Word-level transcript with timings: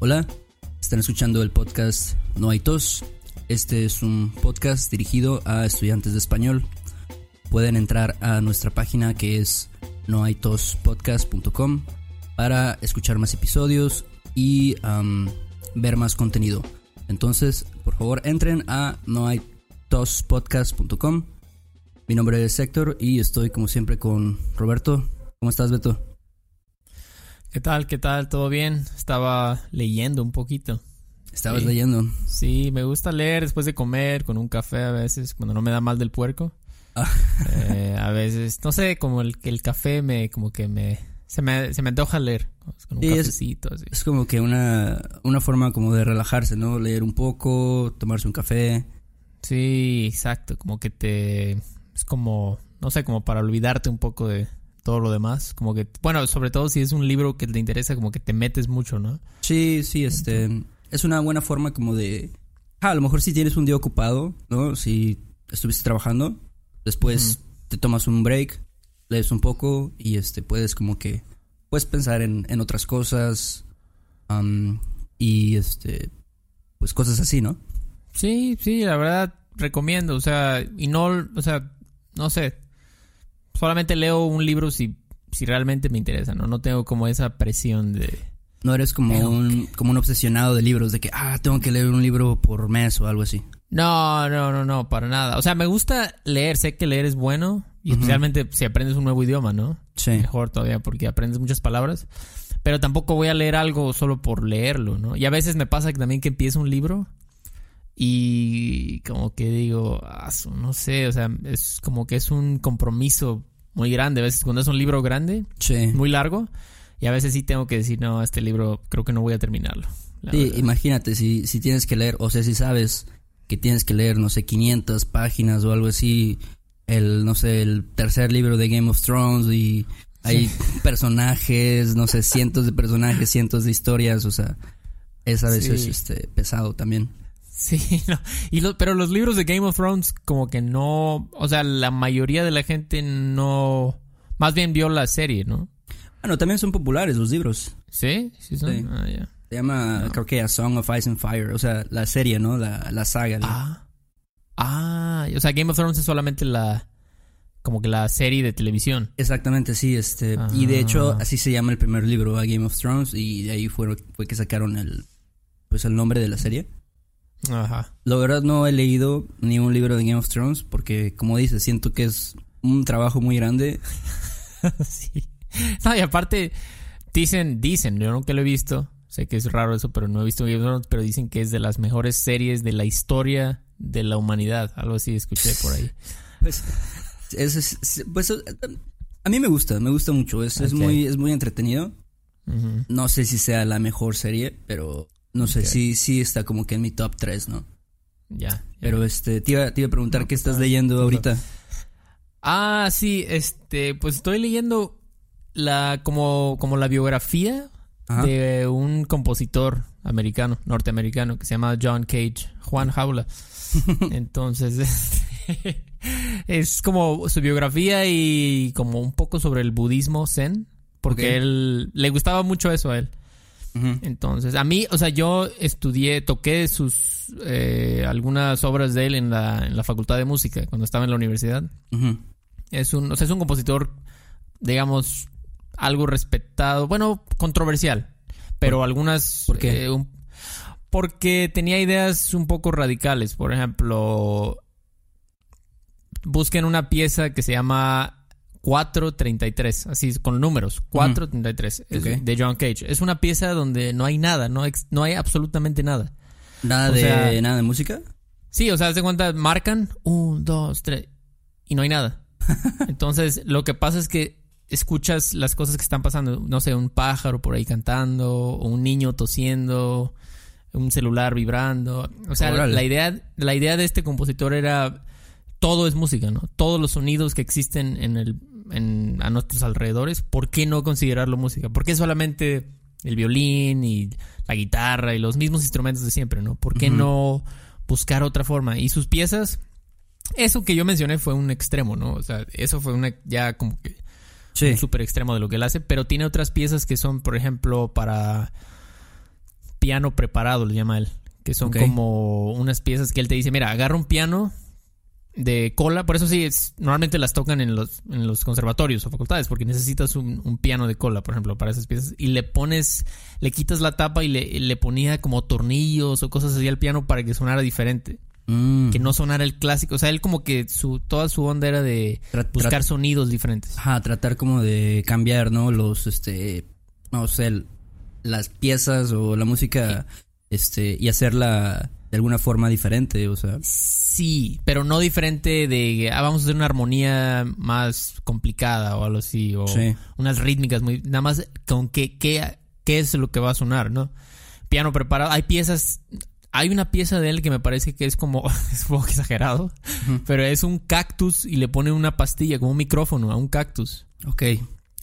Hola, 0.00 0.28
están 0.80 1.00
escuchando 1.00 1.42
el 1.42 1.50
podcast 1.50 2.16
No 2.36 2.50
hay 2.50 2.60
tos. 2.60 3.04
Este 3.48 3.84
es 3.84 4.04
un 4.04 4.32
podcast 4.40 4.92
dirigido 4.92 5.42
a 5.44 5.66
estudiantes 5.66 6.12
de 6.12 6.18
español. 6.18 6.64
Pueden 7.50 7.74
entrar 7.74 8.16
a 8.20 8.40
nuestra 8.40 8.70
página 8.70 9.14
que 9.14 9.38
es 9.38 9.70
noaitospodcast.com 10.06 11.82
para 12.36 12.78
escuchar 12.80 13.18
más 13.18 13.34
episodios 13.34 14.04
y 14.36 14.76
um, 14.86 15.26
ver 15.74 15.96
más 15.96 16.14
contenido. 16.14 16.62
Entonces, 17.08 17.66
por 17.82 17.96
favor, 17.96 18.22
entren 18.24 18.62
a 18.68 18.98
noaitospodcast.com. 19.06 21.24
Mi 22.06 22.14
nombre 22.14 22.44
es 22.44 22.56
Héctor 22.60 22.96
y 23.00 23.18
estoy 23.18 23.50
como 23.50 23.66
siempre 23.66 23.98
con 23.98 24.38
Roberto. 24.56 25.08
¿Cómo 25.40 25.50
estás, 25.50 25.72
Beto? 25.72 26.17
¿Qué 27.50 27.60
tal? 27.60 27.86
¿Qué 27.86 27.98
tal? 27.98 28.28
¿Todo 28.28 28.48
bien? 28.48 28.84
Estaba 28.96 29.60
leyendo 29.70 30.22
un 30.22 30.32
poquito. 30.32 30.80
¿Estabas 31.32 31.62
Sí. 31.62 31.68
leyendo? 31.68 32.04
Sí, 32.26 32.70
me 32.72 32.84
gusta 32.84 33.12
leer 33.12 33.42
después 33.44 33.66
de 33.66 33.74
comer, 33.74 34.24
con 34.24 34.38
un 34.38 34.48
café 34.48 34.82
a 34.84 34.92
veces, 34.92 35.34
cuando 35.34 35.54
no 35.54 35.62
me 35.62 35.70
da 35.70 35.80
mal 35.80 35.98
del 35.98 36.10
puerco. 36.10 36.52
Ah. 36.94 37.08
Eh, 37.52 37.96
a 37.98 38.10
veces, 38.10 38.58
no 38.64 38.72
sé, 38.72 38.96
como 38.98 39.20
el 39.20 39.38
que 39.38 39.48
el 39.50 39.62
café 39.62 40.02
me, 40.02 40.30
como 40.30 40.50
que 40.52 40.68
me, 40.68 40.98
se 41.26 41.42
me, 41.42 41.72
se 41.72 41.82
me 41.82 41.90
antoja 41.90 42.18
leer, 42.18 42.48
con 42.88 42.98
un 42.98 43.02
Sí, 43.02 43.08
es- 43.10 43.16
cafecito, 43.18 43.72
así. 43.72 43.84
Es 43.90 44.04
como 44.04 44.26
que 44.26 44.40
una, 44.40 45.00
una 45.22 45.40
forma 45.40 45.72
como 45.72 45.94
de 45.94 46.04
relajarse, 46.04 46.56
¿no? 46.56 46.78
Leer 46.78 47.02
un 47.02 47.12
poco, 47.14 47.94
tomarse 47.98 48.26
un 48.26 48.32
café. 48.32 48.84
Sí, 49.42 50.06
exacto, 50.12 50.58
como 50.58 50.78
que 50.80 50.90
te, 50.90 51.52
es 51.94 52.04
como, 52.04 52.58
no 52.80 52.90
sé, 52.90 53.04
como 53.04 53.24
para 53.24 53.40
olvidarte 53.40 53.88
un 53.88 53.98
poco 53.98 54.26
de 54.26 54.48
todo 54.88 55.00
lo 55.00 55.12
demás, 55.12 55.52
como 55.52 55.74
que, 55.74 55.86
bueno, 56.00 56.26
sobre 56.26 56.50
todo 56.50 56.70
si 56.70 56.80
es 56.80 56.92
un 56.92 57.06
libro 57.06 57.36
que 57.36 57.46
te 57.46 57.58
interesa, 57.58 57.94
como 57.94 58.10
que 58.10 58.20
te 58.20 58.32
metes 58.32 58.68
mucho, 58.68 58.98
¿no? 58.98 59.20
Sí, 59.42 59.82
sí, 59.82 60.06
este... 60.06 60.64
Es 60.90 61.04
una 61.04 61.20
buena 61.20 61.42
forma 61.42 61.74
como 61.74 61.94
de... 61.94 62.32
Ah, 62.80 62.92
a 62.92 62.94
lo 62.94 63.02
mejor 63.02 63.20
si 63.20 63.34
tienes 63.34 63.58
un 63.58 63.66
día 63.66 63.76
ocupado, 63.76 64.34
¿no? 64.48 64.76
Si 64.76 65.18
estuviste 65.50 65.84
trabajando, 65.84 66.40
después 66.86 67.40
te 67.68 67.76
tomas 67.76 68.06
un 68.06 68.22
break, 68.22 68.64
lees 69.10 69.30
un 69.30 69.42
poco 69.42 69.92
y 69.98 70.16
este 70.16 70.40
puedes 70.40 70.74
como 70.74 70.98
que... 70.98 71.22
Puedes 71.68 71.84
pensar 71.84 72.22
en, 72.22 72.46
en 72.48 72.62
otras 72.62 72.86
cosas 72.86 73.66
am, 74.28 74.80
y 75.18 75.56
este... 75.56 76.08
Pues 76.78 76.94
cosas 76.94 77.20
así, 77.20 77.42
¿no? 77.42 77.58
Sí, 78.14 78.56
sí, 78.58 78.86
la 78.86 78.96
verdad 78.96 79.34
recomiendo, 79.54 80.14
o 80.14 80.20
sea, 80.22 80.66
y 80.78 80.86
no, 80.86 81.28
o 81.36 81.42
sea, 81.42 81.72
no 82.14 82.30
sé, 82.30 82.54
solamente 83.58 83.96
leo 83.96 84.24
un 84.24 84.44
libro 84.46 84.70
si, 84.70 84.96
si 85.32 85.44
realmente 85.44 85.88
me 85.88 85.98
interesa, 85.98 86.34
¿no? 86.34 86.46
No 86.46 86.60
tengo 86.60 86.84
como 86.84 87.08
esa 87.08 87.36
presión 87.38 87.92
de... 87.92 88.18
No 88.62 88.74
eres 88.74 88.92
como 88.92 89.18
un, 89.18 89.68
como 89.76 89.92
un 89.92 89.96
obsesionado 89.98 90.54
de 90.54 90.62
libros, 90.62 90.90
de 90.90 91.00
que, 91.00 91.10
ah, 91.12 91.38
tengo 91.40 91.60
que 91.60 91.70
leer 91.70 91.86
un 91.86 92.02
libro 92.02 92.40
por 92.40 92.68
mes 92.68 93.00
o 93.00 93.06
algo 93.06 93.22
así. 93.22 93.42
No, 93.70 94.28
no, 94.28 94.50
no, 94.50 94.64
no, 94.64 94.88
para 94.88 95.06
nada. 95.06 95.38
O 95.38 95.42
sea, 95.42 95.54
me 95.54 95.66
gusta 95.66 96.14
leer, 96.24 96.56
sé 96.56 96.76
que 96.76 96.86
leer 96.86 97.04
es 97.04 97.14
bueno, 97.14 97.64
y 97.84 97.92
especialmente 97.92 98.48
si 98.50 98.64
aprendes 98.64 98.96
un 98.96 99.04
nuevo 99.04 99.22
idioma, 99.22 99.52
¿no? 99.52 99.78
Sí. 99.94 100.10
Mejor 100.10 100.50
todavía 100.50 100.80
porque 100.80 101.06
aprendes 101.06 101.38
muchas 101.38 101.60
palabras. 101.60 102.08
Pero 102.64 102.80
tampoco 102.80 103.14
voy 103.14 103.28
a 103.28 103.34
leer 103.34 103.54
algo 103.54 103.92
solo 103.92 104.20
por 104.22 104.44
leerlo, 104.46 104.98
¿no? 104.98 105.16
Y 105.16 105.24
a 105.24 105.30
veces 105.30 105.54
me 105.54 105.66
pasa 105.66 105.92
que 105.92 105.98
también 105.98 106.20
que 106.20 106.28
empiezo 106.28 106.60
un 106.60 106.70
libro 106.70 107.06
y 107.94 109.00
como 109.00 109.34
que 109.34 109.50
digo, 109.50 110.00
"Ah, 110.04 110.30
no 110.54 110.72
sé, 110.72 111.06
o 111.08 111.12
sea, 111.12 111.30
es 111.44 111.80
como 111.82 112.06
que 112.06 112.16
es 112.16 112.30
un 112.30 112.58
compromiso 112.58 113.44
muy 113.78 113.90
grande. 113.90 114.20
A 114.20 114.24
veces 114.24 114.44
cuando 114.44 114.60
es 114.60 114.66
un 114.68 114.76
libro 114.76 115.00
grande, 115.00 115.44
Sí. 115.58 115.86
muy 115.94 116.10
largo, 116.10 116.48
y 117.00 117.06
a 117.06 117.10
veces 117.12 117.32
sí 117.32 117.42
tengo 117.42 117.66
que 117.66 117.76
decir, 117.78 118.00
no, 118.00 118.22
este 118.22 118.40
libro 118.42 118.82
creo 118.90 119.04
que 119.04 119.12
no 119.14 119.20
voy 119.22 119.32
a 119.32 119.38
terminarlo. 119.38 119.88
Sí, 120.32 120.52
imagínate, 120.56 121.14
si, 121.14 121.46
si 121.46 121.60
tienes 121.60 121.86
que 121.86 121.94
leer, 121.96 122.16
o 122.18 122.28
sea, 122.28 122.42
si 122.42 122.54
sabes 122.54 123.06
que 123.46 123.56
tienes 123.56 123.84
que 123.84 123.94
leer, 123.94 124.18
no 124.18 124.28
sé, 124.28 124.44
500 124.44 125.04
páginas 125.06 125.64
o 125.64 125.72
algo 125.72 125.86
así, 125.86 126.38
el, 126.88 127.24
no 127.24 127.34
sé, 127.36 127.62
el 127.62 127.84
tercer 127.94 128.32
libro 128.32 128.56
de 128.56 128.68
Game 128.68 128.90
of 128.90 129.00
Thrones 129.00 129.46
y 129.54 129.86
hay 130.24 130.50
personajes, 130.82 131.94
no 131.94 132.06
sé, 132.08 132.22
cientos 132.24 132.66
de 132.66 132.72
personajes, 132.72 133.30
cientos 133.30 133.64
de 133.64 133.70
historias, 133.70 134.24
o 134.24 134.30
sea, 134.32 134.56
es 135.24 135.44
a 135.44 135.50
veces 135.50 135.82
Sí. 135.84 135.90
este, 135.90 136.28
pesado 136.34 136.74
también. 136.74 137.10
Sí, 137.60 138.02
no. 138.06 138.20
Y 138.52 138.60
lo- 138.60 138.78
pero 138.78 138.94
los 138.94 139.10
libros 139.10 139.34
de 139.34 139.42
Game 139.42 139.66
of 139.66 139.74
Thrones 139.74 140.14
como 140.24 140.48
que 140.48 140.62
no, 140.62 141.28
o 141.32 141.48
sea, 141.48 141.64
la 141.64 141.90
mayoría 141.90 142.44
de 142.44 142.52
la 142.52 142.62
gente 142.62 143.02
no, 143.02 143.98
más 144.38 144.54
bien 144.54 144.72
vio 144.72 144.88
la 144.88 145.08
serie, 145.08 145.44
¿no? 145.44 145.68
Bueno, 146.22 146.38
también 146.38 146.58
son 146.58 146.70
populares 146.70 147.16
los 147.16 147.30
libros. 147.30 147.74
¿Sí? 147.90 148.32
Sí, 148.38 148.56
son? 148.56 148.72
Sí. 148.76 148.86
Ah. 148.88 149.06
Se 149.50 149.56
llama, 149.56 150.02
No. 150.04 150.12
creo 150.12 150.24
que 150.26 150.40
A 150.40 150.46
Song 150.46 150.76
of 150.76 150.88
Ice 150.96 151.08
and 151.10 151.18
Fire, 151.18 151.50
o 151.52 151.58
sea, 151.58 151.84
la 151.90 152.06
serie, 152.06 152.38
¿no? 152.38 152.58
La, 152.58 152.88
la 152.92 153.04
saga. 153.04 153.40
Ah. 153.42 153.86
Ah, 154.56 155.26
o 155.34 155.40
sea, 155.40 155.52
Game 155.52 155.70
of 155.70 155.76
Thrones 155.76 155.98
es 155.98 156.04
solamente 156.04 156.44
la, 156.44 156.88
como 157.62 157.80
que 157.80 157.88
la 157.88 158.08
serie 158.08 158.42
de 158.42 158.52
televisión. 158.52 159.10
Exactamente, 159.16 159.74
sí, 159.74 159.96
este, 159.96 160.36
y 160.54 160.66
de 160.66 160.78
hecho 160.80 161.12
Ah. 161.12 161.18
así 161.22 161.36
se 161.38 161.50
llama 161.52 161.72
el 161.72 161.78
primer 161.78 162.04
libro, 162.04 162.36
a 162.38 162.44
Game 162.44 162.64
of 162.66 162.76
Thrones, 162.76 163.14
y 163.14 163.42
de 163.44 163.52
ahí 163.52 163.68
fue, 163.68 163.96
fue 164.14 164.26
que 164.26 164.34
sacaron 164.34 164.76
el, 164.76 165.06
pues 165.68 165.84
el 165.84 165.94
nombre 165.94 166.20
de 166.20 166.28
la 166.28 166.38
serie. 166.38 166.68
Ajá. 167.50 167.94
La 168.04 168.16
verdad 168.16 168.42
no 168.42 168.66
he 168.66 168.72
leído 168.72 169.26
ni 169.40 169.58
un 169.58 169.72
libro 169.72 169.96
de 169.96 170.04
Game 170.04 170.16
of 170.16 170.28
Thrones 170.28 170.62
porque, 170.64 171.14
como 171.14 171.36
dices, 171.38 171.62
siento 171.62 171.92
que 171.92 172.04
es 172.04 172.34
un 172.62 172.84
trabajo 172.84 173.20
muy 173.20 173.36
grande. 173.36 173.80
sí. 174.88 175.28
No, 175.84 175.94
y 175.96 176.00
aparte, 176.00 176.52
dicen, 177.14 177.60
dicen, 177.60 177.98
yo 177.98 178.10
nunca 178.12 178.32
lo 178.34 178.40
he 178.40 178.44
visto, 178.44 178.90
sé 179.08 179.26
que 179.26 179.36
es 179.36 179.50
raro 179.52 179.74
eso, 179.74 179.90
pero 179.92 180.08
no 180.08 180.22
he 180.22 180.24
visto 180.24 180.44
Game 180.44 180.56
of 180.56 180.62
Thrones, 180.62 180.86
pero 180.88 181.02
dicen 181.02 181.28
que 181.28 181.40
es 181.40 181.50
de 181.50 181.58
las 181.60 181.78
mejores 181.78 182.16
series 182.16 182.62
de 182.62 182.72
la 182.72 182.84
historia 182.84 183.62
de 183.78 184.02
la 184.02 184.16
humanidad. 184.16 184.72
Algo 184.76 184.96
así 184.96 185.14
escuché 185.14 185.52
por 185.62 185.72
ahí. 185.72 185.90
Pues, 186.40 186.62
es, 187.36 187.56
es- 187.56 188.04
pues, 188.14 188.32
a 189.24 189.28
mí 189.28 189.40
me 189.40 189.48
gusta, 189.48 189.80
me 189.80 189.90
gusta 189.90 190.12
mucho. 190.12 190.44
Es, 190.44 190.60
es 190.60 190.72
muy, 190.72 191.04
es 191.06 191.16
muy 191.16 191.32
entretenido. 191.32 191.92
No 192.88 193.08
sé 193.08 193.24
si 193.26 193.36
sea 193.38 193.64
la 193.64 193.78
mejor 193.78 194.14
serie, 194.16 194.56
pero 194.66 195.08
no 195.32 195.46
sé, 195.46 195.64
sí, 195.64 195.94
sí 195.94 196.20
está 196.20 196.44
como 196.44 196.66
que 196.66 196.74
en 196.76 196.82
mi 196.82 196.90
top 196.90 197.16
3, 197.16 197.48
¿no? 197.48 197.64
Ya. 198.28 198.48
ya. 198.50 198.64
Pero 198.80 199.04
este, 199.04 199.40
te 199.40 199.52
iba, 199.52 199.70
te 199.72 199.80
iba 199.80 199.88
a 199.88 199.90
preguntar 199.90 200.22
No, 200.22 200.28
qué 200.28 200.34
estás 200.34 200.58
leyendo 200.58 200.96
no. 200.96 201.02
ahorita. 201.02 201.36
Ah, 202.42 202.88
sí, 202.90 203.24
este, 203.28 203.94
pues 203.94 204.16
estoy 204.16 204.38
leyendo 204.38 205.00
la, 205.54 206.00
como, 206.02 206.56
como 206.60 206.76
la 206.76 206.88
biografía 206.88 207.70
Ajá. 208.06 208.24
de 208.24 208.66
un 208.66 209.04
compositor 209.04 209.84
americano, 210.04 210.58
norteamericano, 210.64 211.38
que 211.38 211.46
se 211.46 211.54
llama 211.54 211.76
John 211.80 212.04
Cage, 212.04 212.48
Juan 212.62 212.90
Jaula. 212.90 213.26
Entonces, 214.12 214.78
este, 214.78 215.84
es 216.46 216.80
como 216.82 217.28
su 217.28 217.40
biografía 217.40 218.06
y 218.06 218.72
como 218.74 219.00
un 219.00 219.12
poco 219.12 219.40
sobre 219.40 219.60
el 219.60 219.72
budismo 219.72 220.26
zen, 220.26 220.68
porque 221.00 221.36
él 221.36 221.90
le 221.92 222.10
gustaba 222.10 222.42
mucho 222.42 222.70
eso 222.72 222.90
a 222.90 222.98
él. 222.98 223.10
Entonces, 224.02 224.54
a 224.54 224.64
mí, 224.64 224.86
o 224.90 224.98
sea, 224.98 225.08
yo 225.08 225.48
estudié, 225.60 226.20
toqué 226.20 226.66
sus 226.68 227.26
eh, 227.44 228.04
algunas 228.06 228.64
obras 228.64 228.94
de 228.94 229.06
él 229.06 229.14
en 229.14 229.30
la, 229.30 229.66
en 229.66 229.76
la 229.76 229.84
facultad 229.84 230.16
de 230.16 230.24
música 230.24 230.66
cuando 230.66 230.84
estaba 230.84 231.04
en 231.04 231.10
la 231.10 231.16
universidad. 231.16 231.62
Es 232.70 232.94
un, 232.94 233.10
o 233.12 233.16
sea, 233.16 233.24
es 233.24 233.30
un 233.30 233.38
compositor, 233.38 233.90
digamos, 234.60 235.28
algo 235.76 236.06
respetado, 236.06 236.88
bueno, 236.88 237.24
controversial, 237.36 238.14
pero 238.58 238.82
algunas... 238.82 239.44
por 239.46 239.58
qué? 239.58 239.84
eh, 239.84 239.90
un- 239.90 240.10
porque 240.90 241.50
tenía 241.52 241.78
ideas 241.80 242.32
un 242.32 242.46
poco 242.46 242.70
radicales. 242.72 243.34
Por 243.36 243.52
ejemplo, 243.52 244.56
busquen 246.24 246.64
una 246.64 246.88
pieza 246.88 247.34
que 247.34 247.42
se 247.42 247.52
llama 247.52 248.17
433, 248.68 249.86
así 249.86 250.14
con 250.20 250.40
números, 250.40 250.82
433, 250.90 251.86
es 251.88 251.98
Ok. 252.02 252.22
de 252.22 252.36
John 252.38 252.56
Cage. 252.56 252.84
Es 252.90 253.00
una 253.00 253.18
pieza 253.20 253.52
donde 253.52 253.92
no 253.94 254.04
hay 254.04 254.18
nada, 254.18 254.48
no, 254.48 254.64
ex- 254.66 254.86
no 254.90 255.02
hay 255.04 255.14
absolutamente 255.14 255.82
nada. 255.82 256.12
Nada 256.62 256.90
O 256.90 256.92
de, 256.92 257.00
sea- 257.00 257.40
nada 257.40 257.56
de 257.56 257.62
música. 257.62 258.00
Sí, 258.50 258.70
o 258.70 258.76
sea, 258.76 258.88
haz 258.88 258.94
de 258.94 259.02
cuenta, 259.02 259.32
marcan 259.32 259.88
un, 260.02 260.44
dos, 260.44 260.82
tres 260.82 261.06
y 261.66 261.74
no 261.76 261.82
hay 261.82 261.88
nada. 261.88 262.22
Entonces, 262.88 263.42
lo 263.46 263.64
que 263.64 263.74
pasa 263.74 263.98
es 263.98 264.08
que 264.08 264.38
escuchas 264.68 265.32
las 265.34 265.54
cosas 265.54 265.76
que 265.76 265.82
están 265.82 266.02
pasando. 266.02 266.38
No 266.46 266.60
sé, 266.60 266.74
un 266.74 266.90
pájaro 266.90 267.40
por 267.40 267.54
ahí 267.54 267.64
cantando, 267.64 268.34
o 268.34 268.68
un 268.68 268.82
niño 268.82 269.14
tosiendo, 269.14 270.14
un 270.72 270.90
celular 270.90 271.34
vibrando. 271.34 272.10
O 272.28 272.36
sea, 272.36 272.50
la 272.66 272.82
idea, 272.82 273.18
la 273.36 273.54
idea 273.54 273.76
de 273.78 273.84
este 273.84 274.02
compositor 274.02 274.52
era 274.52 275.04
todo 275.58 275.88
es 275.88 275.94
música, 275.96 276.30
¿no? 276.30 276.42
Todos 276.56 276.80
los 276.80 276.92
sonidos 276.92 277.34
que 277.34 277.42
existen 277.42 277.96
en 278.02 278.16
el, 278.16 278.36
en, 278.72 279.18
a 279.22 279.30
nuestros 279.30 279.62
alrededores, 279.62 280.22
¿por 280.22 280.50
qué 280.50 280.66
no 280.66 280.82
considerarlo 280.82 281.36
música? 281.36 281.68
¿Por 281.68 281.84
qué 281.84 281.96
solamente 281.96 282.68
el 283.04 283.16
violín 283.16 283.84
y 283.84 284.10
la 284.46 284.54
guitarra 284.54 285.14
y 285.14 285.18
los 285.18 285.36
mismos 285.36 285.62
instrumentos 285.62 286.04
de 286.04 286.10
siempre, 286.10 286.42
¿no? 286.42 286.54
¿Por 286.54 286.74
qué 286.74 286.90
no 286.90 287.44
buscar 287.86 288.22
otra 288.22 288.44
forma? 288.44 288.78
Y 288.78 288.88
sus 288.88 289.06
piezas, 289.06 289.60
eso 290.36 290.64
que 290.64 290.74
yo 290.74 290.84
mencioné 290.84 291.18
fue 291.18 291.34
un 291.34 291.50
extremo, 291.50 291.96
¿no? 291.96 292.14
O 292.14 292.22
sea, 292.22 292.46
eso 292.52 292.80
fue 292.80 292.92
una 292.92 293.14
ya 293.24 293.56
como 293.56 293.80
que 293.80 293.96
un 294.60 294.76
súper 294.76 295.02
extremo 295.02 295.34
de 295.34 295.40
lo 295.40 295.48
que 295.48 295.56
él 295.56 295.62
hace, 295.62 295.80
pero 295.80 296.06
tiene 296.06 296.24
otras 296.24 296.50
piezas 296.50 296.86
que 296.86 296.96
son, 296.96 297.20
por 297.20 297.36
ejemplo, 297.36 297.92
para 297.92 298.52
piano 299.78 300.16
preparado, 300.16 300.66
lo 300.66 300.72
llama 300.72 300.98
él. 300.98 301.08
Que 301.44 301.54
son 301.54 301.70
como 301.70 302.52
unas 302.52 302.82
piezas 302.82 303.12
que 303.12 303.20
él 303.20 303.28
te 303.28 303.34
dice, 303.34 303.50
mira, 303.50 303.70
agarra 303.70 303.96
un 303.96 304.04
piano 304.04 304.52
de 305.38 305.72
cola, 305.74 306.04
por 306.04 306.16
eso 306.16 306.26
sí, 306.26 306.44
es, 306.44 306.74
normalmente 306.78 307.18
las 307.18 307.32
tocan 307.32 307.60
en 307.60 307.74
los, 307.74 308.02
en 308.10 308.26
los 308.26 308.44
conservatorios 308.44 309.06
o 309.06 309.10
facultades, 309.10 309.46
porque 309.46 309.64
necesitas 309.64 310.16
un, 310.16 310.42
un 310.44 310.58
piano 310.58 310.86
de 310.88 310.96
cola, 310.96 311.22
por 311.22 311.34
ejemplo, 311.34 311.56
para 311.56 311.70
esas 311.70 311.86
piezas, 311.86 312.14
y 312.18 312.28
le 312.28 312.42
pones, 312.42 313.06
le 313.40 313.50
quitas 313.52 313.80
la 313.80 313.96
tapa 313.96 314.24
y 314.24 314.28
le, 314.28 314.58
le 314.58 314.76
ponía 314.76 315.20
como 315.20 315.44
tornillos 315.44 316.22
o 316.22 316.28
cosas 316.30 316.54
así 316.54 316.66
al 316.66 316.78
piano 316.78 317.06
para 317.06 317.22
que 317.22 317.34
sonara 317.34 317.62
diferente, 317.62 318.18
Mm. 318.48 318.88
que 318.90 318.98
no 318.98 319.12
sonara 319.12 319.44
el 319.44 319.58
clásico, 319.58 319.96
o 319.96 319.98
sea, 319.98 320.08
él 320.08 320.22
como 320.22 320.42
que 320.42 320.66
su, 320.70 321.00
toda 321.00 321.28
su 321.28 321.44
onda 321.44 321.68
era 321.68 321.82
de 321.82 322.22
buscar 322.54 322.82
sonidos 322.82 323.28
diferentes. 323.28 323.76
Ajá, 323.76 324.00
tratar 324.00 324.38
como 324.38 324.62
de 324.62 325.04
cambiar, 325.06 325.52
¿no? 325.52 325.70
Los, 325.70 326.06
este, 326.06 326.64
no 327.12 327.28
sé, 327.28 327.64
las 328.22 328.48
piezas 328.48 329.12
o 329.12 329.36
la 329.36 329.44
música, 329.44 330.06
este, 330.48 330.96
y 330.98 331.08
hacerla 331.08 331.90
de 332.10 332.16
alguna 332.16 332.38
forma 332.38 332.68
diferente, 332.68 333.28
o 333.28 333.36
sea. 333.36 333.58
Sí, 333.62 334.60
pero 334.64 334.84
no 334.84 334.98
diferente 334.98 335.68
de, 335.68 336.10
ah, 336.12 336.22
vamos 336.22 336.42
a 336.42 336.44
hacer 336.44 336.56
una 336.56 336.64
armonía 336.64 337.46
más 337.56 338.20
complicada 338.24 338.96
o 338.96 339.04
algo 339.04 339.18
así, 339.18 339.54
o 339.54 339.66
Sí. 339.68 339.94
unas 340.16 340.38
rítmicas 340.38 340.82
muy, 340.82 341.00
nada 341.02 341.22
más 341.22 341.48
con 341.66 341.88
qué, 341.88 342.18
qué, 342.18 342.58
qué 342.84 342.98
es 342.98 343.14
lo 343.14 343.30
que 343.30 343.40
va 343.40 343.50
a 343.50 343.54
sonar, 343.54 343.90
¿no? 343.90 344.10
Piano 344.68 344.92
preparado, 344.92 345.30
hay 345.30 345.42
piezas, 345.42 346.00
hay 346.52 346.68
una 346.70 346.90
pieza 346.90 347.20
de 347.20 347.30
él 347.30 347.42
que 347.42 347.50
me 347.50 347.60
parece 347.60 347.94
que 347.94 348.06
es 348.06 348.16
como, 348.16 348.42
es 348.72 348.82
un 348.82 348.88
poco 348.98 349.06
exagerado, 349.08 349.70
pero 350.26 350.42
es 350.44 350.62
un 350.64 350.78
cactus 350.78 351.44
y 351.44 351.56
le 351.56 351.68
pone 351.68 351.92
una 351.92 352.16
pastilla, 352.16 352.58
como 352.58 352.72
un 352.72 352.76
micrófono 352.78 353.30
a 353.30 353.36
un 353.36 353.48
cactus. 353.48 354.06
Ok. 354.26 354.42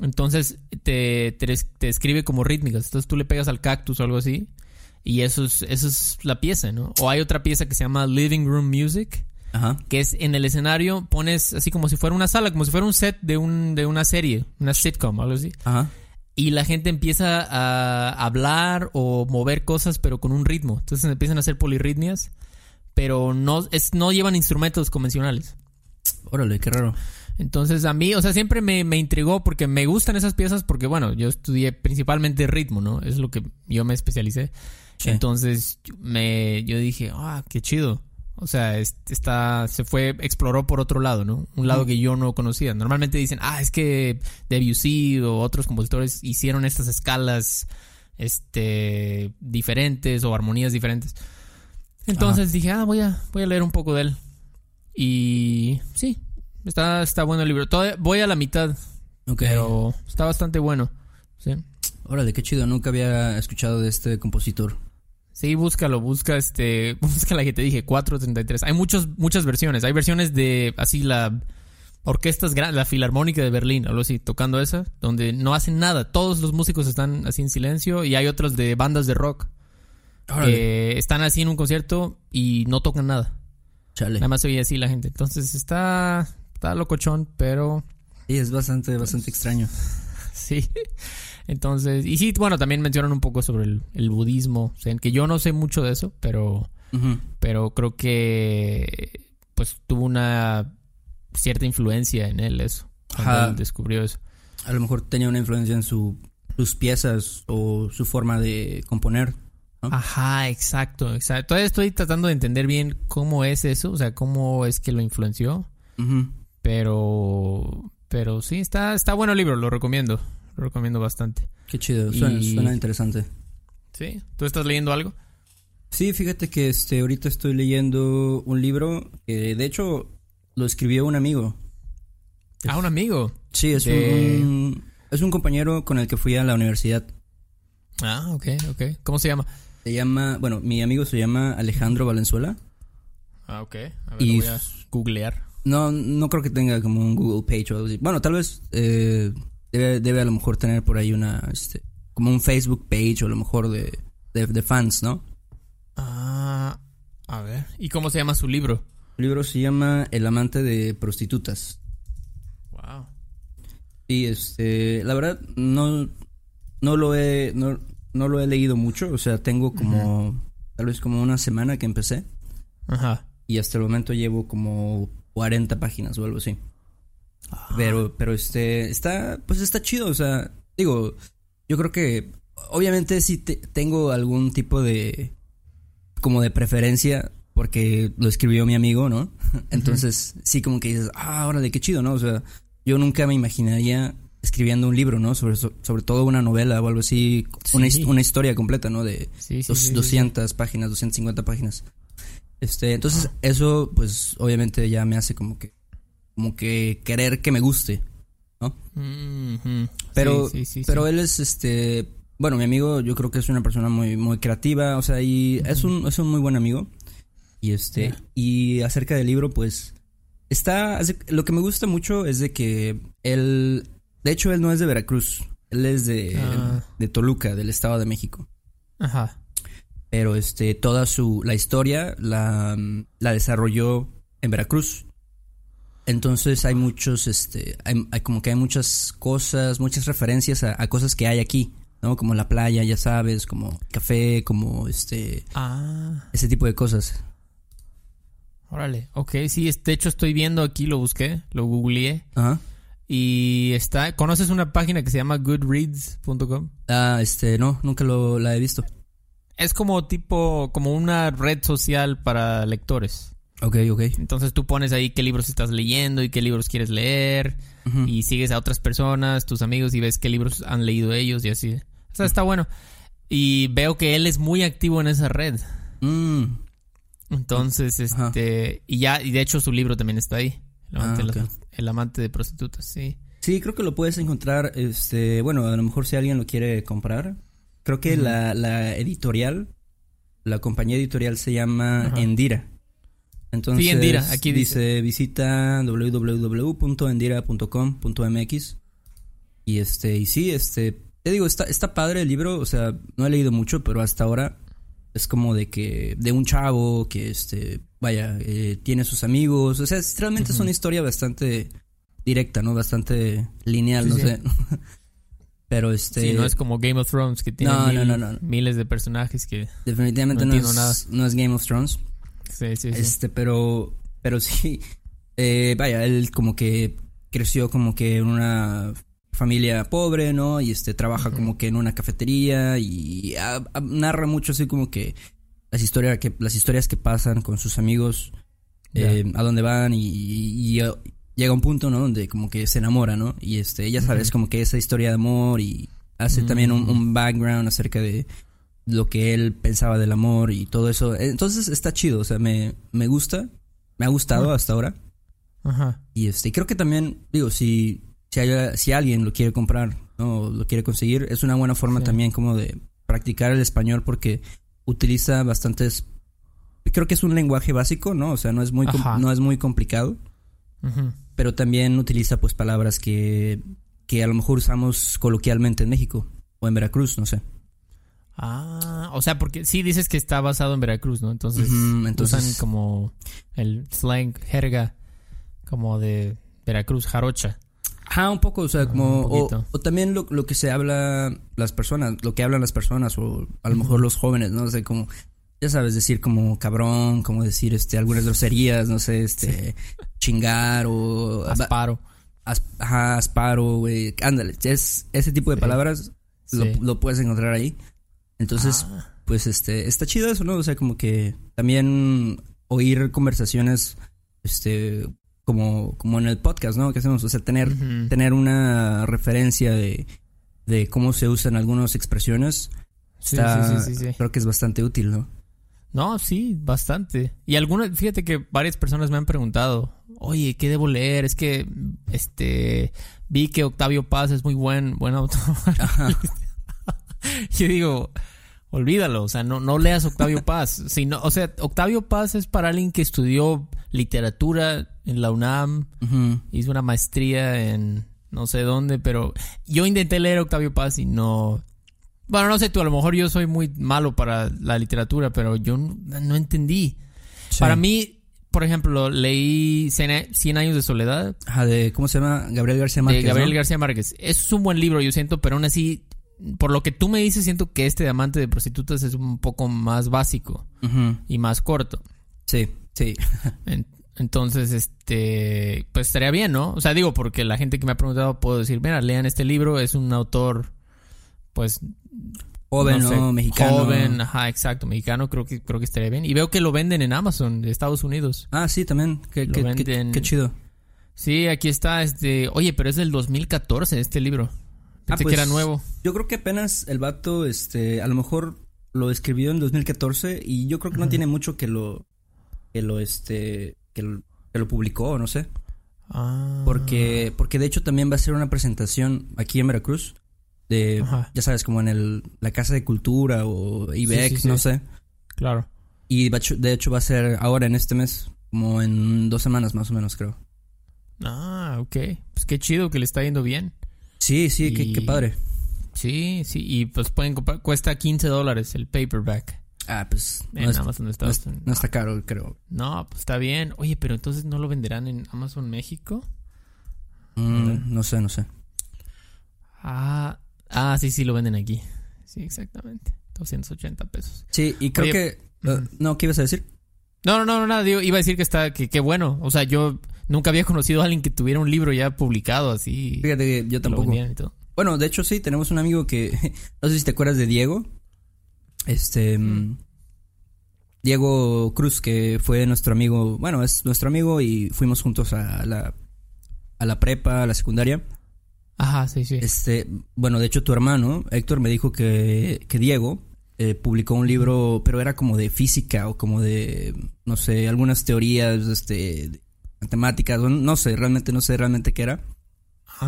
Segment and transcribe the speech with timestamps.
[0.02, 2.84] Entonces te, te, te escribe como rítmicas.
[2.86, 4.50] Entonces tú le pegas al cactus o algo así.
[5.07, 6.92] Y eso es, eso es la pieza, ¿no?
[7.00, 9.24] O hay otra pieza que se llama Living Room Music,
[9.54, 9.78] Ajá.
[9.88, 12.88] que es en el escenario pones así como si fuera una sala, como si fuera
[12.88, 15.52] un set de, un, de una serie, una sitcom, algo así.
[15.63, 15.92] Ajá.
[16.36, 20.80] Y la gente empieza a hablar o mover cosas, pero con un ritmo.
[20.80, 22.31] Entonces empiezan a hacer polirritmias,
[22.96, 25.56] pero no, es, no llevan instrumentos convencionales.
[26.31, 26.96] Órale, qué raro.
[27.38, 30.88] Entonces a mí, o sea, siempre me, me intrigó porque me gustan esas piezas porque,
[30.88, 33.02] bueno, yo estudié principalmente ritmo, ¿no?
[33.02, 34.52] Es lo que yo me especialicé.
[34.97, 35.09] Sí.
[35.09, 38.01] Entonces me, yo dije, ah, qué chido.
[38.38, 41.47] O sea, es- está, se fue, exploró por otro lado, ¿no?
[41.56, 42.74] Un lado que yo no conocía.
[42.74, 44.19] Normalmente dicen, ah, es que
[44.50, 47.68] Debussy o otros compositores hicieron estas escalas,
[48.18, 51.15] este, diferentes o armonías diferentes.
[52.07, 54.15] Entonces dije, ah, voy a, voy a leer un poco de él.
[54.94, 56.19] Y sí,
[56.65, 57.68] está, está bueno el libro.
[57.68, 58.71] Todavía voy a la mitad,
[59.27, 59.39] Ok.
[59.39, 60.92] pero está bastante bueno.
[61.38, 61.56] Sí.
[62.03, 62.68] Órale, qué chido.
[62.68, 64.77] Nunca había escuchado de este compositor.
[65.35, 68.63] Sí, búscalo, busca este, busca la que te dije, 433.
[68.63, 69.83] Hay muchos, muchas versiones.
[69.83, 71.41] Hay versiones de así la
[72.03, 76.11] orquestas grandes, la Filarmónica de Berlín, algo así, tocando esa, donde no hacen nada.
[76.13, 79.47] Todos los músicos están así en silencio y hay otros de bandas de rock
[80.43, 83.35] que están así en un concierto y no tocan nada.
[83.93, 84.15] Chale.
[84.15, 85.09] Nada más oye así la gente.
[85.09, 87.83] Entonces está, está locochón, pero
[88.27, 89.67] Sí, es bastante, bastante extraño.
[90.33, 90.69] Sí.
[91.47, 95.00] Entonces, y sí, bueno, también mencionan un poco sobre el, el budismo, o sea, en
[95.00, 96.69] que yo no sé mucho de eso, pero,
[97.39, 99.19] pero creo que
[99.53, 100.74] pues tuvo una
[101.33, 103.50] cierta influencia en él eso, cuando Ajá.
[103.50, 104.19] él descubrió eso.
[104.65, 106.18] A lo mejor tenía una influencia en su,
[106.57, 109.33] sus piezas o su forma de componer.
[109.83, 109.89] ¿no?
[109.92, 111.50] Ajá, exacto, exacto.
[111.50, 115.01] Todavía estoy tratando de entender bien cómo es eso, o sea, cómo es que lo
[115.01, 115.68] influenció,
[116.62, 120.19] pero pero sí, está, está bueno el libro, lo recomiendo,
[120.57, 121.48] lo recomiendo bastante.
[121.68, 122.12] Qué chido.
[122.13, 123.25] Suena, Y- suena interesante.
[123.94, 124.22] ¿Sí?
[124.38, 125.13] ¿Tú estás leyendo algo?
[125.92, 130.12] Sí, fíjate que este ahorita estoy leyendo un libro que de hecho
[130.56, 131.56] lo escribió un amigo.
[132.68, 133.31] Ah, un amigo.
[133.54, 137.06] Sí, es De- un es un compañero con el que fui a la universidad.
[138.02, 138.81] Ah, ok, ok.
[139.04, 139.46] ¿Cómo se llama?
[139.86, 142.57] Se llama, bueno, mi amigo se llama Alejandro Valenzuela.
[143.48, 143.75] Ah, ok.
[144.07, 144.62] A ver, Y- lo voy a
[144.92, 145.46] googlear.
[145.63, 147.98] No, no creo que tenga como un Google page o algo así.
[148.02, 149.31] Bueno, tal vez eh,
[149.71, 151.81] debe, debe a lo mejor tener por ahí una, este,
[152.13, 154.00] como un Facebook page o a lo mejor de,
[154.33, 155.23] de, de fans, ¿no?
[155.97, 156.80] Ah,
[157.28, 157.66] a ver.
[157.78, 158.83] ¿Y cómo se llama su libro?
[159.18, 161.80] El libro se llama El amante de prostitutas.
[162.71, 163.07] Wow.
[164.07, 166.09] Y este, la verdad, no,
[166.81, 167.80] no lo he, no,
[168.13, 169.11] no lo he leído mucho.
[169.11, 170.42] O sea, tengo como,
[170.75, 172.25] tal vez como una semana que empecé.
[172.87, 173.25] Ajá.
[173.47, 176.57] Y hasta el momento llevo como 40 páginas o algo así.
[177.78, 181.16] Pero, pero este, está, pues está chido, o sea, digo,
[181.69, 182.31] yo creo que,
[182.69, 185.33] obviamente sí te- tengo algún tipo de,
[186.21, 189.31] como de preferencia, porque lo escribió mi amigo, ¿no?
[189.69, 192.14] Entonces, sí como que dices, ah, órale, qué chido, ¿no?
[192.14, 192.44] O sea,
[192.85, 195.33] yo nunca me imaginaría escribiendo un libro, ¿no?
[195.35, 198.04] Sobre, sobre todo una novela o algo así, una, Sí.
[198.04, 199.04] una historia completa, ¿no?
[199.04, 201.83] De, Sí, sí, dos- sí, sí, 200 páginas, 250 páginas.
[202.61, 205.73] Este, entonces eso pues obviamente ya me hace como que
[206.35, 208.01] como que querer que me guste.
[208.94, 209.89] Mhm.
[210.13, 213.49] pero Sí, sí, sí, pero él es este, bueno, mi amigo yo creo que es
[213.49, 216.87] una persona muy muy creativa, o sea, y es un es un muy buen amigo.
[217.61, 219.94] Y este y acerca del libro pues
[220.49, 223.89] está lo que me gusta mucho es de que él
[224.23, 226.83] de hecho él no es de Veracruz, él es de Ah.
[226.99, 228.47] de Toluca, del Estado de México.
[228.99, 229.37] Ajá.
[230.09, 232.77] pero este toda su la historia la,
[233.19, 234.07] la desarrolló
[234.42, 235.06] en Veracruz
[236.06, 240.88] entonces hay muchos este hay, hay como que hay muchas cosas muchas referencias a, a
[240.88, 242.16] cosas que hay aquí ¿no?
[242.16, 245.44] Como la playa, ya sabes, como café, como este...
[245.56, 247.24] Ah, Ese tipo de cosas.
[248.69, 249.09] órale.
[249.14, 252.24] Ok, sí, de hecho estoy viendo aquí, lo busqué, lo googleé.
[252.35, 252.59] Ajá.
[253.07, 254.16] Y está.
[254.16, 256.69] ¿Conoces una página que se llama goodreads.com?
[256.88, 258.83] Ah, este, no, nunca lo, la he visto.
[259.57, 260.71] Es como tipo.
[260.74, 263.34] como una red social para lectores.
[263.62, 264.02] Ok, ok.
[264.19, 267.56] Entonces tú pones ahí qué libros estás leyendo y qué libros quieres leer.
[268.07, 271.50] Y sigues a otras personas, tus amigos, y ves qué libros han leído ellos y
[271.50, 271.74] así.
[271.74, 272.68] O sea, está bueno.
[273.30, 275.59] Y veo que él es muy activo en esa red.
[276.02, 276.44] Mm,
[277.31, 278.28] Entonces, Ajá.
[278.28, 278.83] este.
[278.88, 280.62] Y ya, y de hecho su libro también está ahí.
[280.92, 281.64] El amante, Ah, de, las- ok.
[281.71, 283.18] el amante de prostitutas, sí.
[283.42, 286.83] Sí, creo que lo puedes encontrar, este, bueno, a lo mejor si alguien lo quiere
[286.83, 287.35] comprar.
[287.83, 289.69] Creo que la, la editorial,
[290.44, 292.12] la compañía editorial se llama.
[292.18, 292.68] Endira.
[293.56, 298.78] Entonces, Sí, Endira, aquí dice, visita www.endira.com.mx
[299.68, 303.26] y este, y sí, este, te digo, está, está padre el libro, o sea, no
[303.26, 304.59] he leído mucho, pero hasta ahora
[305.16, 309.88] es como de que, de un chavo que, este, vaya, eh, tiene sus amigos, o
[309.88, 311.69] sea, es- realmente es una historia bastante
[312.24, 312.76] directa, ¿no?
[312.76, 314.21] Bastante lineal, Sí, no sí.
[314.21, 314.40] sé.
[315.68, 316.21] Pero este.
[316.21, 318.38] Sí, no es como Game of Thrones que tiene No, no, mil- no, no.
[318.42, 319.68] miles de personajes que...
[319.85, 320.94] Definitivamente no es, nada.
[321.09, 321.97] no es Game of Thrones.
[322.49, 322.99] Sí, sí, sí.
[322.99, 323.94] Este, pero.
[324.21, 324.80] Pero sí.
[325.37, 326.97] eh, vaya, él como que
[327.31, 328.94] creció como que en una
[329.31, 330.61] familia pobre, ¿no?
[330.61, 334.90] Y este trabaja como que en una cafetería y ah, ah, narra mucho así como
[334.90, 335.14] que
[335.71, 338.31] las historias que las historias que pasan con sus amigos
[338.94, 340.95] eh, a dónde van y, y- y, uh,
[341.35, 341.99] llega un punto, ¿no?
[341.99, 343.35] Donde como que se enamora, ¿no?
[343.42, 344.31] Y este, ya sabes, Ujú.
[344.33, 346.90] como que esa historia de amor y hace también un, Mm.
[346.90, 348.25] un background acerca de
[348.85, 351.15] lo que él pensaba del amor y todo eso.
[351.15, 353.49] Entonces está chido, o sea, me, me gusta,
[353.97, 354.95] me ha gustado hasta ahora.
[355.63, 356.01] Ajá.
[356.13, 360.39] Y este, creo que también, digo, si, si, haya- si alguien lo quiere comprar, ¿no?
[360.42, 362.06] O lo quiere conseguir, es una buena forma Sí.
[362.06, 364.42] también como de practicar el español porque
[364.85, 366.06] utiliza bastantes
[366.92, 368.31] creo que es un lenguaje básico, ¿no?
[368.31, 369.18] O sea, no es muy com- Ajá.
[369.18, 370.18] no es muy complicado,
[370.83, 371.11] Ujú.
[371.35, 373.59] pero también utiliza pues palabras que
[374.06, 376.27] que a lo mejor usamos coloquialmente en México
[376.59, 377.42] o en Veracruz, no sé.
[378.37, 381.31] Ah, o sea, porque sí dices que está basado en Veracruz, ¿no?
[381.31, 383.13] Entonces, entonces- usan como
[383.54, 384.95] el slang, jerga,
[385.69, 387.59] como de Veracruz, jarocha.
[388.07, 389.21] Ah, un poco, o sea, Ah, como.
[389.71, 393.47] O, también lo, lo que se habla las personas, lo que hablan las personas, o
[393.63, 394.63] a lo mejor los jóvenes, ¿no?
[394.63, 395.07] O sea, como.
[395.61, 399.75] Ya sabes, decir como cabrón, como decir este algunas groserías, no sé, este.
[400.19, 401.45] Chingar o.
[401.49, 401.99] Asparo.
[402.44, 404.13] as- ajá, asparo, güey.
[404.21, 405.61] Ándale, es, ese tipo de Sí.
[405.61, 406.11] palabras
[406.51, 406.73] lo, Sí.
[406.81, 407.75] lo puedes encontrar ahí.
[408.39, 410.56] Entonces, Ah, pues este, está chido eso, ¿no?
[410.56, 413.97] O sea, como que también oír conversaciones,
[414.44, 415.07] este,
[415.44, 416.92] como, como en el podcast, ¿no?
[416.94, 417.73] Que hacemos, o sea, tener
[418.09, 420.06] tener una referencia de,
[420.65, 422.71] de cómo se usan algunas expresiones,
[423.19, 424.13] Sí, está, sí, sí, sí, sí.
[424.18, 425.27] creo que es bastante útil, ¿no?
[425.94, 427.33] No, sí, bastante.
[427.45, 431.23] Y algunas, fíjate que varias personas me han preguntado, oye, ¿qué debo leer?
[431.25, 431.65] Es que,
[432.11, 432.92] este,
[433.30, 435.39] vi que Octavio Paz es muy buen, buen autor.
[437.51, 438.11] Yo digo,
[438.69, 440.83] olvídalo, o sea, no, no leas Octavio Paz.
[440.87, 445.87] Sino, o sea, Octavio Paz es para alguien que estudió literatura en la UNAM,
[446.51, 448.05] hizo una maestría en
[448.35, 449.33] no sé dónde, pero
[449.65, 451.63] yo intenté leer Octavio Paz y no...
[452.27, 455.55] Bueno, no sé tú, a lo mejor yo soy muy malo para la literatura, pero
[455.55, 456.97] yo no, no entendí.
[457.49, 457.59] Sí.
[457.59, 462.47] Para mí, por ejemplo, leí Cien Cien años de soledad Ajá, de, ¿cómo se llama?
[462.49, 463.55] Gabriel García Márquez, de Gabriel ¿no?
[463.55, 464.15] García Márquez.
[464.17, 466.03] Es un buen libro, yo siento, pero aún así,
[466.57, 469.37] por lo que tú me dices, siento que este de Amante de Prostitutas es un
[469.39, 470.68] poco más básico
[471.27, 472.01] y más corto.
[472.45, 473.13] Sí, sí.
[473.65, 473.85] En-
[474.18, 476.71] Entonces, este, pues estaría bien, ¿no?
[476.73, 479.44] O sea, digo, porque la gente que me ha preguntado puedo decir, mira, lean este
[479.44, 480.71] libro, es un autor,
[481.54, 481.81] pues,
[482.69, 483.09] Joven, ¿no?
[483.09, 483.77] sé, Mexicano.
[483.80, 486.25] Joven, ajá, exacto, mexicano, creo que, creo que estaría bien.
[486.25, 488.47] Y veo que lo venden en Amazon de Estados Unidos.
[488.51, 489.21] Ah, sí, también.
[489.33, 490.51] Qué, Lo qué- qué chido.
[491.13, 494.49] Sí, aquí está, este, oye, pero es del 2014 este libro.
[495.06, 495.81] Pensé pues, que era nuevo.
[496.04, 498.57] Yo creo que apenas el vato, este, a lo mejor
[498.92, 502.07] lo escribió en 2014 y yo creo que no tiene mucho que lo,
[502.74, 504.21] que lo, este, que lo,
[504.52, 505.47] que lo publicó, no sé.
[506.09, 506.62] Ah.
[506.66, 510.16] Porque, porque de hecho también va a ser una presentación aquí en Veracruz.
[510.69, 511.30] De, Ajá.
[511.35, 514.47] ya sabes, como en el, la Casa de Cultura o IBEC, Sí, sí, sí.
[514.47, 514.82] no sé.
[515.36, 515.67] Claro.
[516.08, 519.91] Y de hecho va a ser ahora en este mes, como en dos semanas más
[519.91, 520.38] o menos, creo.
[521.24, 521.97] Ah, ok.
[522.34, 523.74] Pues qué chido que le está yendo bien.
[524.19, 525.36] Sí, sí, qué, Y- qué padre.
[525.93, 530.69] Sí, sí, y pues pueden comprar, cuesta 15 dólares el paperback Ah, pues en no,
[530.72, 531.63] es- Amazon no Estados es- Unidos.
[531.67, 532.58] no está caro, creo.
[532.69, 533.74] No, pues está bien.
[533.78, 536.26] Oye, pero entonces no lo venderán en Amazon México.
[537.36, 538.45] Mm, no sé, no sé.
[539.82, 541.80] Ah, Ah, sí, sí, lo venden aquí.
[542.26, 543.13] Sí, exactamente.
[543.38, 544.45] 280 pesos.
[544.50, 545.12] Sí, y creo Oye,
[545.62, 545.69] que...
[545.69, 546.65] uh, no, ¿qué ibas a decir?
[547.24, 547.84] No, no, no, no, nada.
[547.84, 549.38] digo, iba a decir que está, que qué bueno.
[549.41, 553.19] O sea, yo nunca había conocido a alguien que tuviera un libro ya publicado así.
[553.21, 554.03] Fíjate que yo tampoco.
[554.03, 554.53] vendieran y todo.
[554.75, 556.32] Bueno, de hecho sí, tenemos un amigo que...
[556.82, 557.86] No sé si te acuerdas de Diego.
[558.86, 559.38] Este...
[559.38, 559.77] mm,
[561.01, 563.38] Diego Cruz, que fue nuestro amigo...
[563.38, 565.93] Bueno, es nuestro amigo y fuimos juntos a la...
[566.77, 568.03] A la prepa, a la secundaria.
[568.77, 569.39] Ajá, sí, sí.
[569.41, 573.21] Este, bueno, de hecho tu hermano, Héctor, me dijo que, que Diego
[573.58, 578.03] eh, publicó un libro, pero era como de física o como de, no sé, algunas
[578.03, 579.41] teorías, este,
[579.86, 582.19] matemáticas, o no sé, realmente no sé realmente qué era.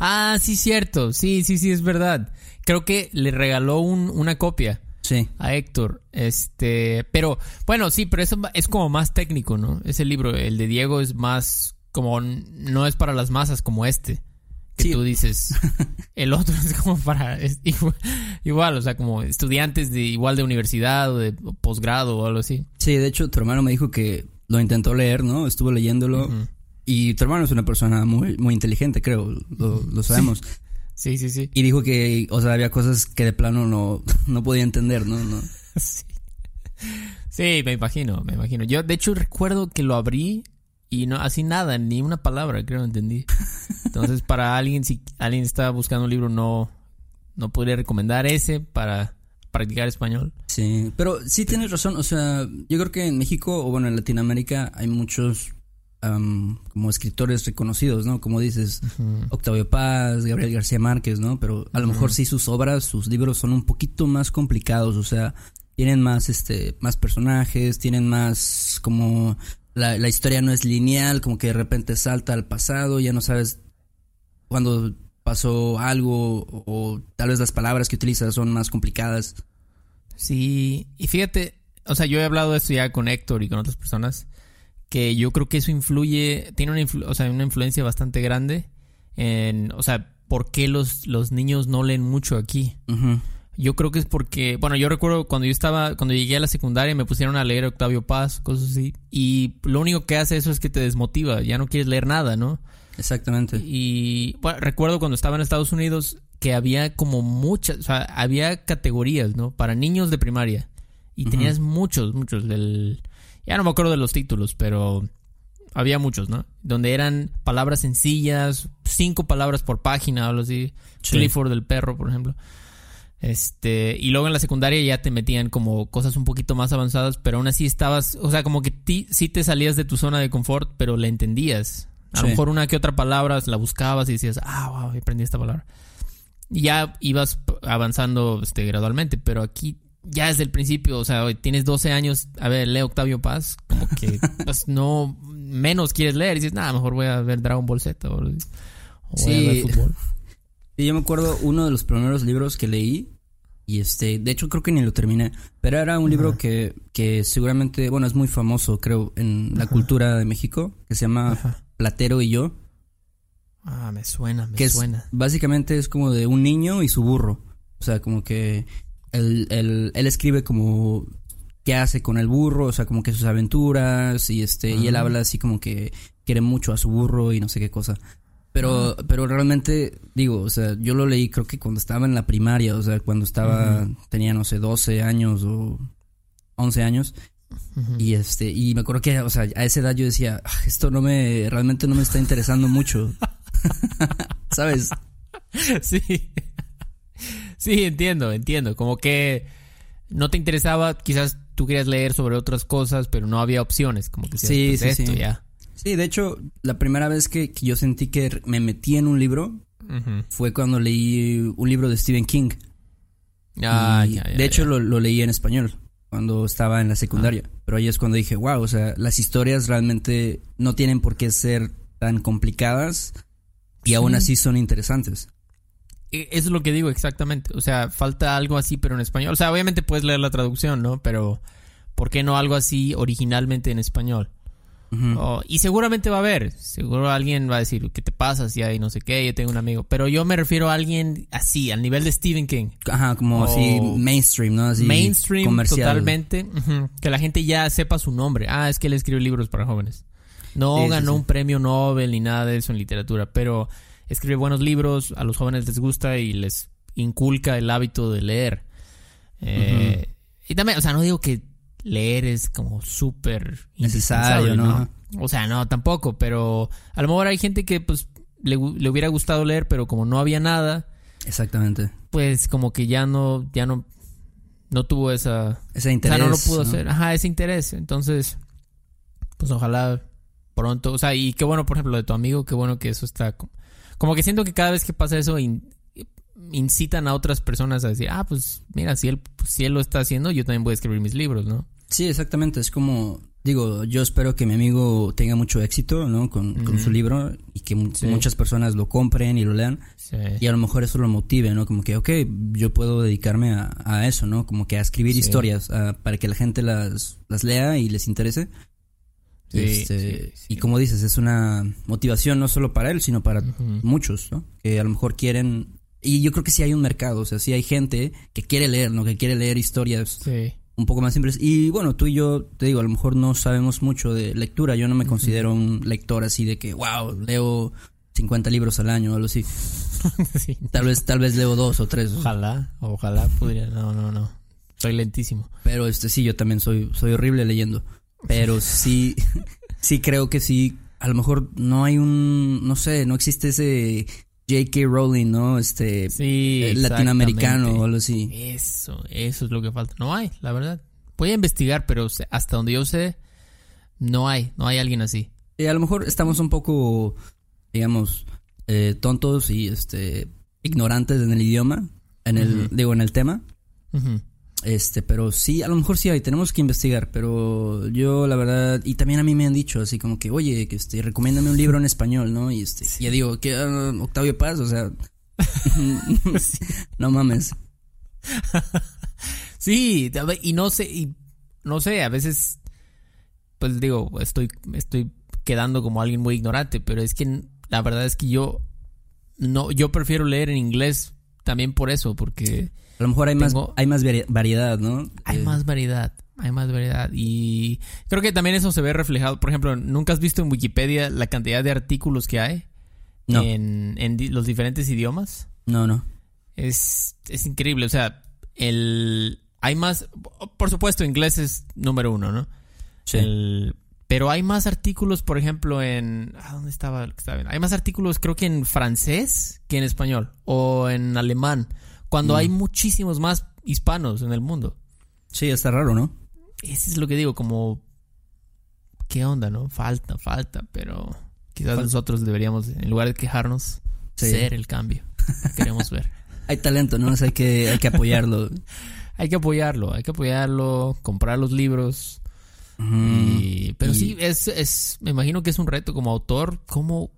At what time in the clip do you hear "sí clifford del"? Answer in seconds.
121.02-121.64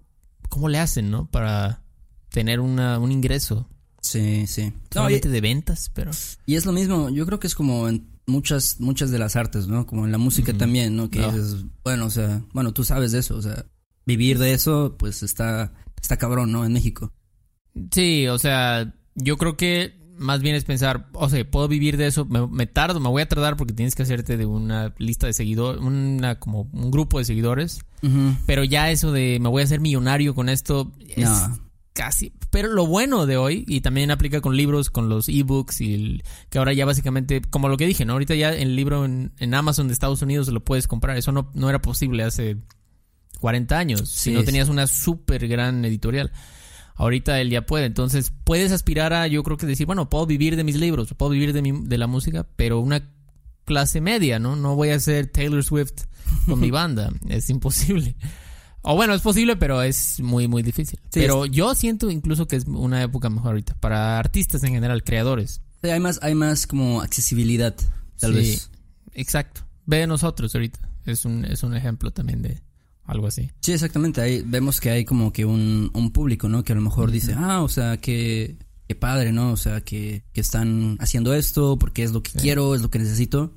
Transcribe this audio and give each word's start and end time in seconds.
cómo 0.48 0.70
le 0.70 0.78
hacen, 0.78 1.10
no? 1.10 1.26
Para 1.30 1.82
tener 2.30 2.60
una, 2.60 2.98
un 2.98 3.12
ingreso. 3.12 3.68
Sí, 4.00 4.46
sí. 4.46 4.62
No, 4.64 4.70
y, 4.70 4.94
Solamente 4.94 5.28
de 5.28 5.40
ventas, 5.40 5.90
pero... 5.94 6.10
y 6.46 6.56
es 6.56 6.64
lo 6.66 6.72
mismo, 6.72 7.10
yo 7.10 7.26
creo 7.26 7.38
que 7.38 7.46
es 7.46 7.54
como 7.54 7.88
en 7.88 8.08
muchas, 8.26 8.80
muchas 8.80 9.10
de 9.10 9.18
las 9.18 9.36
artes, 9.36 9.66
¿no? 9.66 9.86
Como 9.86 10.04
en 10.06 10.12
la 10.12 10.18
música 10.18 10.54
también, 10.54 10.96
¿no? 10.96 11.10
Que 11.10 11.20
No. 11.20 11.32
dices, 11.32 11.64
bueno, 11.84 12.06
o 12.06 12.10
sea, 12.10 12.42
bueno, 12.52 12.72
tú 12.72 12.84
sabes 12.84 13.12
de 13.12 13.18
eso, 13.18 13.36
o 13.36 13.42
sea, 13.42 13.66
vivir 14.06 14.38
de 14.38 14.54
eso, 14.54 14.96
pues 14.98 15.22
está, 15.22 15.72
está 16.00 16.16
cabrón, 16.16 16.50
¿no? 16.52 16.64
En 16.64 16.72
México. 16.72 17.12
Sí, 17.92 18.26
o 18.28 18.38
sea, 18.38 18.94
yo 19.14 19.36
creo 19.36 19.56
que 19.56 19.98
más 20.16 20.42
bien 20.42 20.54
es 20.54 20.64
pensar, 20.64 21.08
o 21.14 21.28
sea, 21.30 21.50
puedo 21.50 21.66
vivir 21.66 21.96
de 21.96 22.06
eso, 22.06 22.26
me, 22.26 22.46
me 22.46 22.66
tardo, 22.66 23.00
me 23.00 23.08
voy 23.08 23.22
a 23.22 23.28
tardar 23.28 23.56
porque 23.56 23.72
tienes 23.72 23.94
que 23.94 24.02
hacerte 24.02 24.36
de 24.36 24.44
una 24.44 24.94
lista 24.98 25.26
de 25.26 25.32
seguidores, 25.32 25.80
una 25.82 26.38
como 26.38 26.68
un 26.72 26.90
grupo 26.90 27.18
de 27.18 27.24
seguidores, 27.24 27.80
pero 28.46 28.62
ya 28.64 28.90
eso 28.90 29.12
de 29.12 29.38
me 29.40 29.48
voy 29.48 29.62
a 29.62 29.64
hacer 29.64 29.80
millonario 29.80 30.34
con 30.34 30.48
esto 30.48 30.92
es 31.08 31.24
No. 31.24 31.69
Casi, 32.00 32.32
pero 32.48 32.68
lo 32.68 32.86
bueno 32.86 33.26
de 33.26 33.36
hoy 33.36 33.62
y 33.68 33.82
también 33.82 34.10
aplica 34.10 34.40
con 34.40 34.56
libros, 34.56 34.88
con 34.88 35.10
los 35.10 35.28
ebooks 35.28 35.82
y 35.82 35.92
el- 35.92 36.22
que 36.48 36.56
ahora 36.56 36.72
ya 36.72 36.86
básicamente, 36.86 37.42
como 37.42 37.68
lo 37.68 37.76
que 37.76 37.86
dije, 37.86 38.06
¿no? 38.06 38.14
Ahorita 38.14 38.34
ya 38.34 38.54
el 38.54 38.74
libro 38.74 39.04
en, 39.04 39.32
en 39.38 39.52
Amazon 39.52 39.86
de 39.86 39.92
Estados 39.92 40.22
Unidos 40.22 40.48
lo 40.48 40.64
puedes 40.64 40.86
comprar, 40.88 41.18
eso 41.18 41.30
no, 41.30 41.50
no 41.52 41.68
era 41.68 41.82
posible 41.82 42.22
hace 42.22 42.56
40 43.40 43.78
años, 43.78 44.08
si 44.08 44.30
no 44.32 44.40
tenías 44.46 44.70
una 44.70 44.86
súper 44.86 45.46
gran 45.46 45.84
editorial. 45.84 46.32
Ahorita 46.94 47.38
él 47.38 47.50
ya 47.50 47.66
puede, 47.66 47.84
entonces 47.84 48.32
puedes 48.44 48.72
aspirar 48.72 49.12
a, 49.12 49.26
yo 49.26 49.42
creo 49.42 49.58
que 49.58 49.66
decir, 49.66 49.84
bueno, 49.86 50.08
puedo 50.08 50.24
vivir 50.24 50.56
de 50.56 50.64
mis 50.64 50.76
libros, 50.76 51.12
puedo 51.18 51.32
vivir 51.32 51.52
de, 51.52 51.60
mi, 51.60 51.72
de 51.84 51.98
la 51.98 52.06
música, 52.06 52.46
pero 52.56 52.80
una 52.80 53.10
clase 53.66 54.00
media, 54.00 54.38
¿no? 54.38 54.56
No 54.56 54.74
voy 54.74 54.88
a 54.88 54.98
ser 55.00 55.26
Taylor 55.26 55.62
Swift 55.62 56.04
con 56.46 56.60
mi 56.60 56.70
banda, 56.80 57.12
es 57.28 57.50
imposible. 57.50 58.16
O 58.82 58.94
bueno, 58.96 59.14
es 59.14 59.20
posible, 59.22 59.56
pero 59.56 59.82
es 59.82 60.20
muy, 60.20 60.48
muy 60.48 60.62
difícil. 60.62 60.98
Sí, 61.04 61.20
pero 61.20 61.44
yo 61.46 61.74
siento 61.74 62.10
incluso 62.10 62.46
que 62.48 62.56
es 62.56 62.64
una 62.66 63.02
época 63.02 63.28
mejor 63.28 63.48
ahorita, 63.48 63.74
para 63.74 64.18
artistas 64.18 64.62
en 64.64 64.72
general, 64.74 65.04
creadores. 65.04 65.60
Sí, 65.82 65.90
hay 65.90 66.00
más, 66.00 66.18
hay 66.22 66.34
más 66.34 66.66
como 66.66 67.00
accesibilidad, 67.02 67.74
tal 68.18 68.32
Sí, 68.32 68.38
vez. 68.38 68.70
Exacto. 69.12 69.62
Ve 69.86 70.02
a 70.02 70.06
nosotros 70.06 70.54
ahorita, 70.54 70.78
es 71.04 71.24
un, 71.24 71.44
es 71.44 71.62
un 71.62 71.74
ejemplo 71.76 72.10
también 72.10 72.42
de 72.42 72.62
algo 73.04 73.26
así. 73.26 73.50
Sí, 73.60 73.72
exactamente. 73.72 74.20
Ahí 74.20 74.42
vemos 74.46 74.80
que 74.80 74.90
hay 74.90 75.04
como 75.04 75.32
que 75.32 75.44
un, 75.44 75.90
un 75.92 76.10
público, 76.12 76.48
¿no? 76.48 76.62
Que 76.64 76.72
a 76.72 76.76
lo 76.76 76.82
mejor 76.82 77.10
dice, 77.10 77.34
ah, 77.36 77.62
o 77.62 77.68
sea, 77.68 77.98
que, 77.98 78.56
que 78.88 78.94
padre, 78.94 79.32
¿no? 79.32 79.52
O 79.52 79.56
sea, 79.56 79.80
que, 79.82 80.22
que 80.32 80.40
están 80.40 80.96
haciendo 81.00 81.34
esto 81.34 81.78
porque 81.78 82.02
es 82.04 82.12
lo 82.12 82.22
que 82.22 82.30
Sí. 82.30 82.38
quiero, 82.38 82.74
es 82.74 82.82
lo 82.82 82.90
que 82.90 82.98
necesito. 83.00 83.52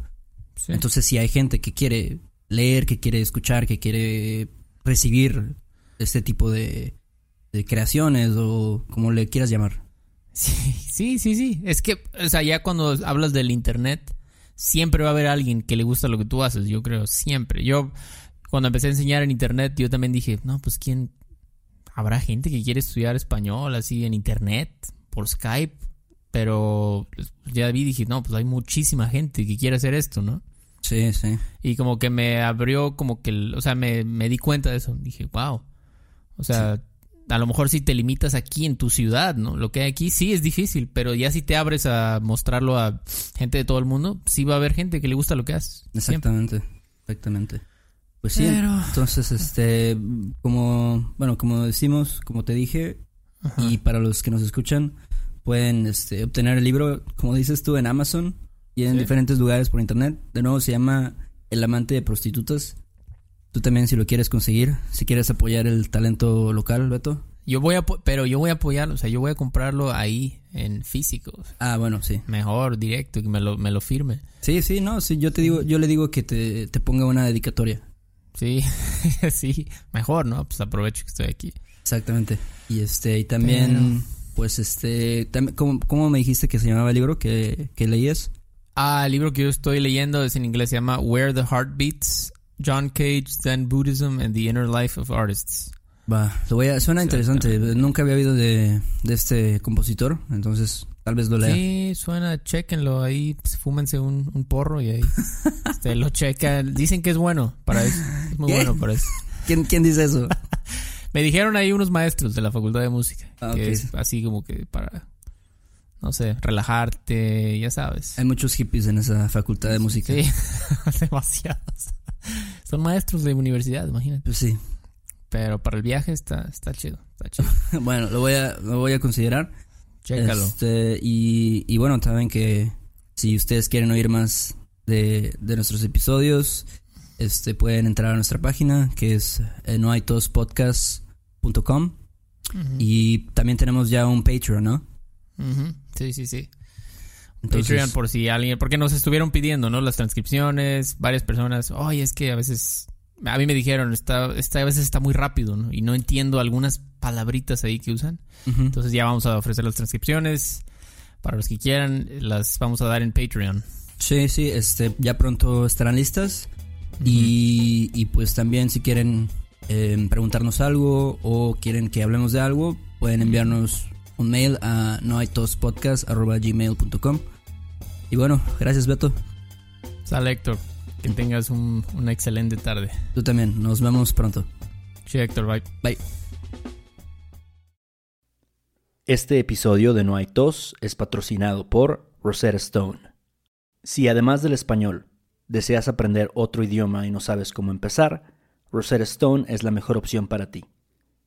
Entonces, 0.68 1.06
si 1.06 1.18
hay 1.18 1.28
gente 1.28 1.62
que 1.62 1.74
quiere 1.74 2.20
leer, 2.50 2.86
que 2.86 3.00
quiere 3.00 3.22
escuchar, 3.22 3.68
que 3.68 3.80
quiere 3.80 4.50
recibir 4.84 5.56
este 6.00 6.22
tipo 6.22 6.52
de, 6.52 6.96
creaciones 7.68 8.32
o 8.36 8.86
como 8.90 9.12
le 9.12 9.28
quieras 9.28 9.50
llamar. 9.50 9.84
Sí, 10.32 10.52
sí, 10.92 11.20
sí, 11.20 11.36
sí. 11.36 11.62
Es 11.64 11.82
que, 11.82 12.04
o 12.20 12.28
sea, 12.28 12.42
ya 12.42 12.64
cuando 12.64 12.98
hablas 13.06 13.34
del 13.34 13.52
internet, 13.52 14.16
siempre 14.56 15.04
va 15.04 15.10
a 15.10 15.14
haber 15.14 15.28
alguien 15.28 15.62
que 15.62 15.76
le 15.76 15.84
gusta 15.84 16.08
lo 16.08 16.18
que 16.18 16.26
tú 16.26 16.44
haces, 16.44 16.68
yo 16.68 16.82
creo, 16.82 17.06
siempre. 17.06 17.64
Yo, 17.64 17.92
cuando 18.50 18.68
empecé 18.68 18.88
a 18.88 18.92
enseñar 18.92 19.22
en 19.24 19.32
internet, 19.32 19.74
yo 19.78 19.90
también 19.90 20.12
dije, 20.12 20.40
no, 20.44 20.60
pues 20.60 20.78
quién, 20.78 21.12
habrá 21.94 22.20
gente 22.20 22.50
que 22.50 22.64
quiere 22.64 22.80
estudiar 22.80 23.16
español 23.16 23.76
así 23.76 24.06
en 24.06 24.14
internet, 24.14 24.72
por 25.10 25.28
Skype, 25.28 25.78
pero 26.32 27.08
pues, 27.16 27.34
ya 27.54 27.72
vi 27.72 27.84
dije, 27.84 28.06
no, 28.06 28.24
pues 28.24 28.34
hay 28.34 28.44
muchísima 28.44 29.08
gente 29.10 29.46
que 29.46 29.58
quiere 29.58 29.76
hacer 29.76 29.94
esto, 29.94 30.22
¿no? 30.22 30.42
Sí, 30.84 31.12
sí. 31.14 31.40
Y 31.64 31.76
como 31.76 31.98
que 31.98 32.10
me 32.10 32.42
abrió 32.42 32.96
como 32.96 33.22
que, 33.22 33.32
o 33.56 33.62
sea, 33.62 33.74
me, 33.74 34.04
me 34.04 34.30
di 34.30 34.38
cuenta 34.38 34.70
de 34.70 34.78
eso. 34.78 34.96
Dije, 35.00 35.28
wow. 35.32 35.62
O 36.38 36.44
sea, 36.44 36.82
a 37.30 37.38
lo 37.38 37.48
mejor 37.48 37.70
si 37.70 37.80
te 37.82 37.94
limitas 37.94 38.36
aquí 38.36 38.66
en 38.66 38.76
tu 38.76 38.90
ciudad, 38.90 39.36
¿no? 39.36 39.56
Lo 39.56 39.72
que 39.72 39.82
hay 39.82 39.90
aquí 39.92 40.10
sí 40.12 40.34
es 40.34 40.42
difícil, 40.42 40.90
pero 40.90 41.14
ya 41.16 41.32
si 41.32 41.42
te 41.42 41.56
abres 41.56 41.86
a 41.86 42.20
mostrarlo 42.22 42.78
a 42.78 43.02
gente 43.38 43.58
de 43.60 43.66
todo 43.66 43.80
el 43.80 43.86
mundo, 43.86 44.22
sí 44.26 44.44
va 44.44 44.56
a 44.56 44.58
haber 44.58 44.74
gente 44.74 45.00
que 45.00 45.08
le 45.08 45.16
gusta 45.16 45.36
lo 45.36 45.46
que 45.46 45.54
haces. 45.54 45.86
Siempre. 45.94 46.00
Exactamente, 46.00 46.64
exactamente. 47.02 47.62
Pues 48.20 48.34
sí, 48.34 48.44
Pero- 48.46 48.82
entonces, 48.88 49.32
este, 49.32 49.98
como, 50.42 51.14
bueno, 51.18 51.38
como 51.38 51.64
decimos, 51.66 52.20
como 52.26 52.44
te 52.44 52.54
dije, 52.54 53.00
Ajá. 53.42 53.64
y 53.70 53.78
para 53.78 54.00
los 54.00 54.22
que 54.24 54.32
nos 54.32 54.42
escuchan, 54.42 54.96
pueden, 55.44 55.88
este, 55.88 56.24
obtener 56.24 56.58
el 56.58 56.64
libro, 56.64 57.04
como 57.16 57.36
dices 57.36 57.64
tú, 57.64 57.76
en 57.78 57.88
Amazon 57.88 58.36
y 58.76 58.84
en 58.86 58.94
Sí. 58.94 59.00
diferentes 59.00 59.40
lugares 59.40 59.70
por 59.70 59.80
internet. 59.82 60.20
De 60.34 60.42
nuevo, 60.42 60.60
se 60.60 60.72
llama 60.72 61.16
El 61.50 61.64
amante 61.64 61.94
de 61.94 62.02
prostitutas. 62.02 62.76
Tú 63.52 63.62
también, 63.62 63.88
si 63.88 63.96
lo 63.96 64.06
quieres 64.08 64.30
conseguir, 64.30 64.76
si 64.92 65.06
quieres 65.06 65.30
apoyar 65.30 65.68
el 65.68 65.90
talento 65.90 66.54
local, 66.54 66.90
Beto. 66.90 67.24
Yo 67.46 67.60
voy 67.62 67.76
a, 67.76 67.82
pero 67.86 68.26
yo 68.26 68.40
voy 68.40 68.50
a 68.50 68.54
apoyarlo, 68.54 68.94
o 68.94 68.98
sea, 68.98 69.10
yo 69.10 69.20
voy 69.20 69.32
a 69.32 69.36
comprarlo 69.36 69.92
ahí 69.92 70.40
en 70.54 70.84
físico. 70.84 71.34
Ah, 71.60 71.76
bueno, 71.78 72.02
sí. 72.02 72.22
Mejor, 72.26 72.80
directo, 72.80 73.22
que 73.22 73.28
me 73.28 73.42
lo, 73.42 73.58
me 73.58 73.70
lo 73.70 73.82
firme. 73.82 74.22
Sí, 74.42 74.62
sí, 74.62 74.80
no, 74.82 75.02
sí, 75.02 75.18
yo 75.18 75.32
te 75.34 75.42
digo, 75.42 75.62
yo 75.62 75.78
le 75.78 75.88
digo 75.88 76.10
que 76.10 76.24
te, 76.24 76.68
te 76.68 76.80
ponga 76.80 77.06
una 77.06 77.26
dedicatoria. 77.26 77.82
Sí, 78.34 78.64
sí, 79.32 79.68
mejor, 79.92 80.26
¿no? 80.26 80.46
Pues 80.48 80.62
aprovecho 80.62 81.04
que 81.04 81.10
estoy 81.10 81.26
aquí. 81.28 81.54
Exactamente. 81.82 82.38
Y 82.70 82.80
este, 82.80 83.20
y 83.20 83.26
también, 83.26 84.02
Pero- 84.02 84.34
pues 84.36 84.58
este, 84.58 85.30
tam- 85.32 85.54
¿cómo, 85.54 85.80
cómo 85.86 86.10
me 86.10 86.18
dijiste 86.20 86.48
que 86.48 86.58
se 86.60 86.68
llamaba 86.70 86.90
el 86.90 86.96
libro 86.96 87.20
que, 87.20 87.70
que 87.76 87.88
leías? 87.88 88.32
Ah, 88.76 89.04
el 89.06 89.12
libro 89.12 89.32
que 89.34 89.44
yo 89.44 89.50
estoy 89.50 89.80
leyendo 89.80 90.24
es 90.24 90.36
en 90.36 90.46
inglés, 90.46 90.70
se 90.70 90.78
llama 90.78 91.00
Where 91.00 91.34
the 91.34 91.44
Heart 91.44 91.72
Beats, 91.76 92.34
John 92.64 92.90
Cage, 92.90 93.26
Zen 93.28 93.70
Buddhism 93.70 94.20
and 94.20 94.34
the 94.34 94.42
Inner 94.42 94.68
Life 94.68 95.00
of 95.00 95.12
Artists. 95.12 95.72
Va, 96.12 96.36
lo 96.50 96.58
voy 96.58 96.68
a, 96.68 96.80
suena 96.80 97.04
interesante. 97.04 97.58
Nunca 97.60 98.02
había 98.02 98.16
oído 98.16 98.34
de, 98.34 98.82
de 99.04 99.14
este 99.14 99.60
compositor, 99.62 100.18
entonces 100.32 100.88
tal 101.04 101.16
vez 101.16 101.30
lo 101.30 101.38
lea. 101.38 101.54
Sí, 101.54 101.94
suena, 101.96 102.44
chequenlo 102.44 103.04
ahí, 103.04 103.36
pues, 103.36 103.58
fúmense 103.58 104.00
un, 104.00 104.30
un 104.34 104.44
porro 104.44 104.82
y 104.82 104.90
ahí 104.90 105.02
este, 105.70 105.96
lo 105.96 106.10
checan. 106.10 106.74
Dicen 106.74 107.02
que 107.02 107.12
es 107.12 107.18
bueno 107.18 107.56
para 107.66 107.84
eso, 107.84 108.02
es 108.32 108.40
muy 108.40 108.48
¿Qué? 108.52 108.56
bueno 108.56 108.76
para 108.76 108.94
eso. 108.94 109.08
¿Quién, 109.46 109.64
quién 109.66 109.84
dice 109.84 110.04
eso? 110.04 110.28
Me 111.14 111.22
dijeron 111.22 111.56
ahí 111.56 111.72
unos 111.72 111.92
maestros 111.92 112.34
de 112.34 112.42
la 112.42 112.52
Facultad 112.52 112.82
de 112.82 112.90
Música, 112.90 113.32
Ah, 113.40 113.52
que 113.54 113.72
es 113.72 113.94
así 113.94 114.24
como 114.24 114.44
que 114.44 114.66
para, 114.66 115.08
no 116.04 116.12
sé, 116.12 116.36
relajarte, 116.42 117.58
ya 117.60 117.72
sabes. 117.72 118.20
Hay 118.20 118.26
muchos 118.26 118.54
hippies 118.56 118.88
en 118.88 118.98
esa 118.98 119.30
facultad 119.30 119.70
de 119.70 119.80
música. 119.80 120.12
Sí, 120.14 120.30
demasiados. 121.00 121.94
Son 122.66 122.82
maestros 122.82 123.24
de 123.24 123.34
universidad, 123.34 123.88
imagínate. 123.88 124.24
Pues 124.26 124.38
sí. 124.38 124.58
Pero 125.30 125.64
para 125.64 125.78
el 125.78 125.84
viaje 125.84 126.12
está, 126.12 126.42
está 126.42 126.74
chido, 126.74 127.00
está 127.14 127.30
chido. 127.30 127.48
Bueno, 127.82 128.10
lo 128.10 128.20
voy 128.20 128.34
a, 128.34 128.58
lo 128.58 128.80
voy 128.80 128.92
a 128.92 129.00
considerar. 129.00 129.54
Chécalo. 130.04 130.46
Este, 130.46 131.00
y, 131.02 131.64
y 131.68 131.78
bueno, 131.78 131.98
saben 132.04 132.28
que 132.28 132.74
si 133.16 133.38
ustedes 133.38 133.70
quieren 133.70 133.90
oír 133.90 134.10
más 134.10 134.58
de, 134.86 135.34
de 135.40 135.56
nuestros 135.56 135.86
episodios, 135.86 136.66
este, 137.18 137.56
pueden 137.56 137.88
entrar 137.88 138.12
a 138.12 138.16
nuestra 138.16 138.42
página 138.42 138.92
que 138.98 139.16
es 139.16 139.42
eh, 139.64 139.78
noaitospodcast.com 139.78 141.94
y 142.78 143.20
también 143.30 143.58
tenemos 143.58 143.90
ya 143.90 144.06
un 144.06 144.24
Patreon, 144.24 144.66
¿no? 144.66 144.93
Sí, 145.96 146.14
sí, 146.14 146.28
sí. 146.28 146.50
Entonces- 147.44 147.68
Patreon 147.68 147.92
por 147.92 148.08
si 148.10 148.30
alguien, 148.30 148.58
porque 148.58 148.78
nos 148.78 148.94
estuvieron 148.94 149.32
pidiendo, 149.32 149.70
¿no? 149.70 149.82
Las 149.82 149.98
transcripciones, 149.98 150.98
varias 151.00 151.24
personas, 151.24 151.72
oye, 151.72 152.02
es 152.02 152.14
que 152.14 152.32
a 152.32 152.36
veces, 152.36 152.88
a 153.26 153.38
mí 153.38 153.46
me 153.46 153.54
dijeron, 153.54 153.92
está, 153.94 154.34
está, 154.38 154.62
a 154.62 154.66
veces 154.66 154.84
está 154.84 155.00
muy 155.02 155.14
rápido, 155.14 155.58
¿no? 155.58 155.72
Y 155.74 155.82
no 155.82 155.94
entiendo 155.94 156.40
algunas 156.40 156.80
palabritas 157.00 157.64
ahí 157.66 157.80
que 157.80 157.92
usan. 157.92 158.20
Entonces 158.46 158.92
ya 158.94 159.06
vamos 159.06 159.26
a 159.26 159.38
ofrecer 159.38 159.66
las 159.66 159.76
transcripciones. 159.76 160.62
Para 161.22 161.38
los 161.38 161.48
que 161.48 161.58
quieran, 161.58 162.10
las 162.20 162.60
vamos 162.60 162.82
a 162.82 162.86
dar 162.86 163.02
en 163.02 163.12
Patreon. 163.14 163.64
Sí, 163.98 164.28
sí, 164.28 164.50
este, 164.50 164.94
ya 165.00 165.18
pronto 165.18 165.66
estarán 165.66 165.96
listas. 165.96 166.50
Y, 167.04 167.90
y 167.94 168.06
pues 168.06 168.34
también 168.36 168.70
si 168.70 168.82
quieren 168.82 169.30
eh, 169.70 170.08
preguntarnos 170.10 170.62
algo 170.62 171.20
o 171.24 171.56
quieren 171.60 171.90
que 171.90 172.04
hablemos 172.04 172.32
de 172.34 172.40
algo, 172.42 172.78
pueden 173.00 173.22
enviarnos 173.22 173.86
un 174.18 174.30
mail 174.30 174.58
a 174.62 175.00
noaitospodcast.gmail.com 175.02 177.20
Y 178.10 178.16
bueno, 178.16 178.42
gracias 178.60 178.88
Beto. 178.88 179.12
Sale 180.04 180.32
Héctor, 180.32 180.58
que 181.02 181.10
tengas 181.10 181.50
un- 181.50 181.84
una 181.96 182.12
excelente 182.12 182.58
tarde. 182.58 182.92
Tú 183.16 183.24
también, 183.24 183.62
nos 183.64 183.82
vemos 183.82 184.14
pronto. 184.14 184.46
Sí, 185.06 185.18
Héctor, 185.20 185.46
bye. 185.48 185.64
Bye. 185.82 185.98
Este 189.06 189.38
episodio 189.40 189.94
de 189.94 190.04
No 190.04 190.16
hay 190.16 190.26
tos 190.28 190.76
es 190.82 190.96
patrocinado 190.96 191.70
por 191.70 192.10
Rosetta 192.24 192.58
Stone. 192.58 193.00
Si 193.84 194.08
además 194.08 194.42
del 194.42 194.54
español 194.54 195.08
deseas 195.50 195.90
aprender 195.90 196.32
otro 196.36 196.64
idioma 196.64 197.06
y 197.06 197.12
no 197.12 197.20
sabes 197.20 197.52
cómo 197.52 197.72
empezar, 197.72 198.34
Rosetta 198.72 199.04
Stone 199.04 199.44
es 199.50 199.64
la 199.64 199.72
mejor 199.72 199.98
opción 199.98 200.28
para 200.28 200.52
ti. 200.52 200.64